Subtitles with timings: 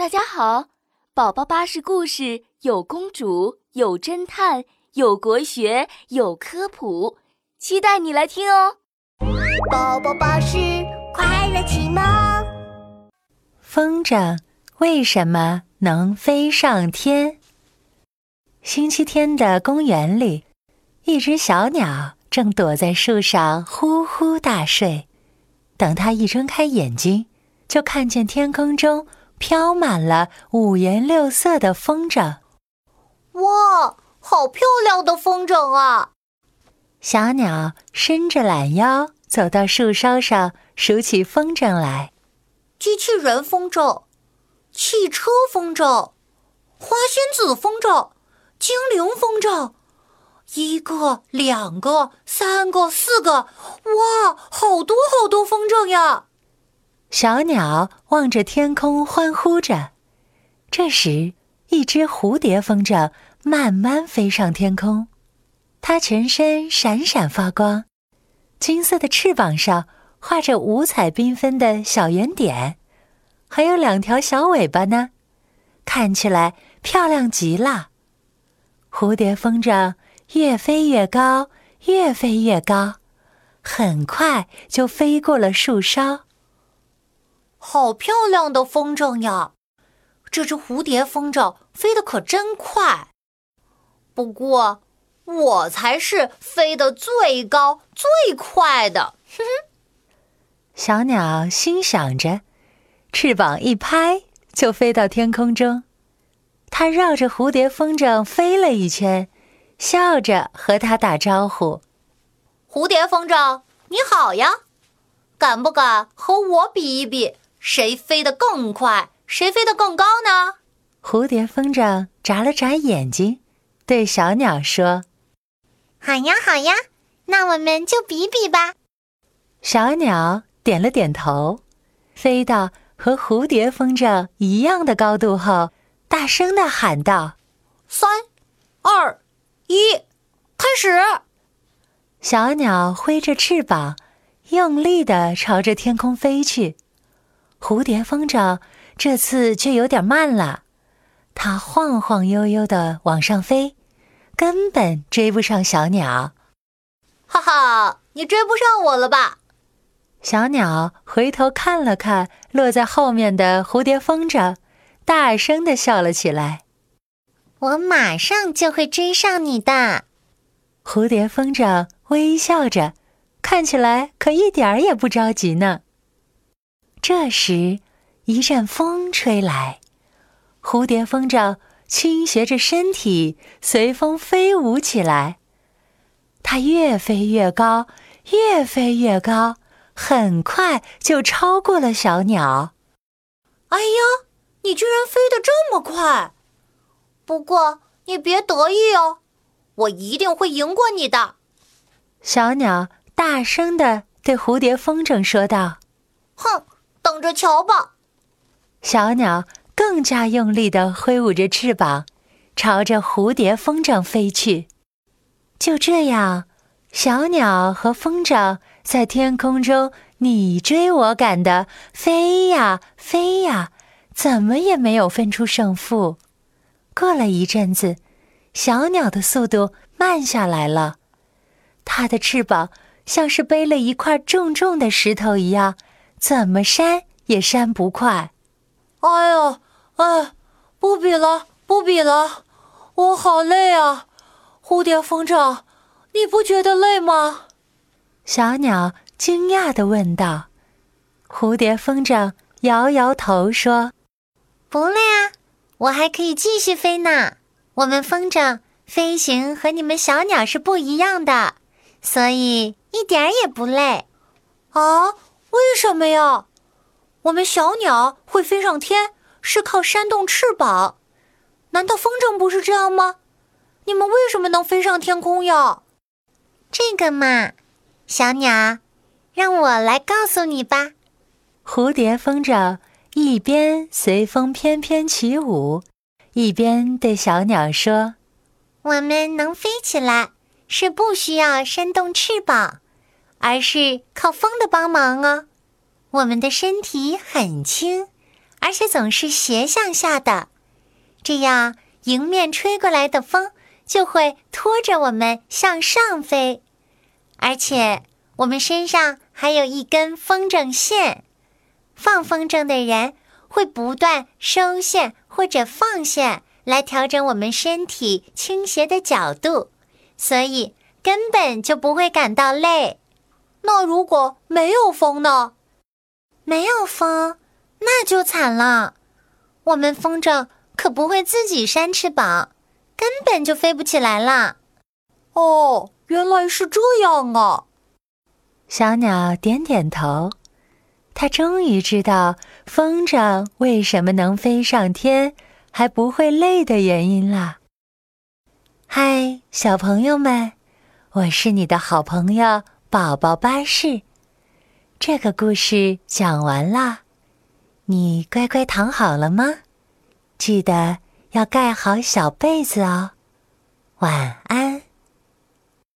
[0.00, 0.68] 大家好，
[1.12, 7.18] 宝宝巴士故事有公主，有侦探，有国学，有科普，
[7.58, 8.78] 期待你来听哦。
[9.70, 10.56] 宝宝巴士
[11.12, 12.02] 快乐启蒙。
[13.60, 14.38] 风筝
[14.78, 17.36] 为什么能飞上天？
[18.62, 20.44] 星期天的公园里，
[21.04, 25.06] 一只小鸟正躲在树上呼呼大睡。
[25.76, 27.26] 等它一睁开眼睛，
[27.68, 29.06] 就看见天空中。
[29.40, 32.36] 飘满了五颜六色的风筝，
[33.32, 36.10] 哇，好漂亮的风筝啊！
[37.00, 42.12] 小鸟伸着懒腰走到树梢上，数起风筝来：
[42.78, 44.02] 机器人风筝、
[44.70, 45.84] 汽车风筝、
[46.78, 48.10] 花仙子风筝、
[48.58, 49.72] 精灵风筝，
[50.52, 56.26] 一个、两个、三个、四个，哇，好多好多风筝呀！
[57.10, 59.90] 小鸟望着天空，欢呼着。
[60.70, 61.34] 这时，
[61.68, 63.10] 一只蝴蝶风筝
[63.42, 65.08] 慢慢飞上天空，
[65.80, 67.84] 它全身闪闪发光，
[68.60, 69.88] 金色的翅膀上
[70.20, 72.76] 画着五彩缤纷的小圆点，
[73.48, 75.10] 还有两条小尾巴呢，
[75.84, 77.88] 看起来漂亮极了。
[78.92, 79.94] 蝴蝶风筝
[80.34, 81.50] 越飞越高，
[81.86, 82.94] 越飞越高，
[83.62, 86.20] 很快就飞过了树梢。
[87.62, 89.52] 好漂亮的风筝呀！
[90.30, 93.08] 这只蝴蝶风筝飞得可真快。
[94.14, 94.80] 不过，
[95.24, 99.14] 我才是飞得最高最快的。
[99.26, 99.68] 哼哼，
[100.74, 102.40] 小鸟心想着，
[103.12, 104.22] 翅膀一拍
[104.52, 105.84] 就飞到天空中。
[106.70, 109.28] 它绕着蝴蝶风筝飞了一圈，
[109.78, 111.82] 笑着和它打招呼
[112.70, 114.50] ：“蝴蝶风筝，你好呀！
[115.36, 119.10] 敢不敢和我比一比？”谁飞得更快？
[119.26, 120.54] 谁飞得更高呢？
[121.02, 123.40] 蝴蝶风筝眨了眨眼睛，
[123.86, 125.04] 对小鸟说
[126.00, 126.72] ：“好呀，好呀，
[127.26, 128.74] 那我们就比比吧。”
[129.60, 131.60] 小鸟点了点头，
[132.14, 135.70] 飞到和蝴蝶风筝一样的高度后，
[136.08, 137.34] 大声的喊道
[137.86, 138.08] ：“三、
[138.80, 139.20] 二、
[139.66, 139.92] 一，
[140.56, 140.88] 开始！”
[142.22, 143.96] 小鸟挥着翅膀，
[144.48, 146.76] 用力的朝着天空飞去。
[147.60, 148.58] 蝴蝶风筝
[148.96, 150.62] 这次却有点慢了，
[151.34, 153.76] 它晃晃悠悠的往上飞，
[154.34, 156.32] 根本追不上小鸟。
[157.26, 159.38] 哈哈，你追不上我了吧？
[160.22, 164.56] 小鸟回头看了看落在后面的蝴蝶风筝，
[165.04, 166.62] 大声的笑了起来。
[167.60, 170.04] 我马上就会追上你的。
[170.82, 172.94] 蝴蝶风筝微笑着，
[173.42, 175.80] 看起来可一点儿也不着急呢。
[177.02, 177.80] 这时，
[178.26, 179.80] 一阵风吹来，
[180.62, 181.56] 蝴蝶风筝
[181.86, 185.38] 倾斜着身体，随风飞舞起来。
[186.42, 187.86] 它越飞越高，
[188.30, 189.56] 越飞越高，
[189.94, 192.74] 很快就超过了小鸟。
[193.68, 194.26] 哎呀，
[194.62, 196.32] 你居然飞得这么快！
[197.24, 199.18] 不过你别得意哦，
[199.74, 201.36] 我一定会赢过你的。
[202.20, 205.78] 小鸟大声的对蝴蝶风筝说道
[206.36, 206.66] ：“哼！”
[207.20, 207.92] 着瞧吧！
[208.82, 209.44] 小鸟
[209.74, 212.06] 更加用力地挥舞着翅膀，
[212.56, 214.66] 朝着蝴蝶风筝飞去。
[215.58, 216.44] 就这样，
[216.90, 223.70] 小鸟和风筝在天空中你追我赶的飞呀飞呀，
[224.14, 226.16] 怎么也没有分出胜负。
[226.94, 227.96] 过了一阵子，
[228.54, 230.96] 小鸟的速度慢下来了，
[231.84, 232.70] 它的翅膀
[233.04, 235.76] 像是背了一块重重的石头一样。
[236.18, 238.32] 怎么扇也扇不快，
[238.98, 239.60] 哎呦，
[239.94, 240.32] 哎，
[240.80, 242.42] 不比了，不比了，
[242.96, 244.06] 我好累啊！
[244.60, 245.58] 蝴蝶风筝，
[246.12, 247.42] 你不觉得累吗？
[248.24, 250.46] 小鸟惊讶的问道。
[251.28, 252.32] 蝴蝶风筝
[252.62, 253.92] 摇摇头说
[254.68, 255.30] ：“不累啊，
[255.78, 257.34] 我还可以继续飞呢。
[257.74, 261.54] 我们风筝飞行和你们小鸟是不一样的，
[262.02, 264.08] 所以一点儿也不累。”
[264.74, 265.10] 啊？
[265.50, 266.46] 为什么呀？
[267.22, 270.96] 我们小鸟会飞上天是靠扇动翅膀，
[271.70, 273.16] 难道风筝不是这样吗？
[273.84, 275.82] 你们为什么能飞上天空呀？
[276.70, 277.52] 这个嘛，
[278.06, 278.78] 小鸟，
[279.34, 280.92] 让我来告诉你吧。
[281.64, 282.78] 蝴蝶风筝
[283.14, 285.82] 一边随风翩翩起舞，
[286.32, 288.14] 一边对小鸟说
[288.82, 290.30] ：“我们能飞起来，
[290.68, 292.80] 是不需要扇动翅膀。”
[293.42, 295.46] 而是靠风的帮忙哦。
[296.12, 298.08] 我们的身体很轻，
[298.60, 300.48] 而且总是斜向下的，
[301.22, 303.52] 这样迎面吹过来的风
[303.86, 306.62] 就会拖着我们向上飞。
[307.36, 308.02] 而且
[308.36, 311.22] 我们身上还有一根风筝线，
[311.94, 313.14] 放风筝的人
[313.46, 319.70] 会不断收线或者放线，来调整我们身体倾斜的角度，
[320.16, 322.98] 所以根本就不会感到累。
[323.62, 325.52] 那如果没有风呢？
[326.50, 327.36] 没有风，
[327.78, 328.94] 那就惨了。
[329.62, 332.50] 我们风筝可不会自己扇翅膀，
[332.96, 334.56] 根本就飞不起来了。
[335.34, 335.90] 哦。
[336.08, 337.66] 原来是这样啊！
[338.66, 340.32] 小鸟点点头，
[341.14, 342.34] 它终于知道
[342.66, 345.36] 风筝为什么能飞上天
[345.70, 347.58] 还不会累的原因了。
[348.88, 350.50] 嗨，小朋友们，
[351.12, 354.02] 我是你的好朋友宝宝巴士。
[355.00, 356.98] 这个故事讲完啦，
[357.86, 359.46] 你乖乖躺好了吗？
[360.36, 360.98] 记得
[361.30, 363.12] 要盖好小被子哦。
[364.00, 364.82] 晚安。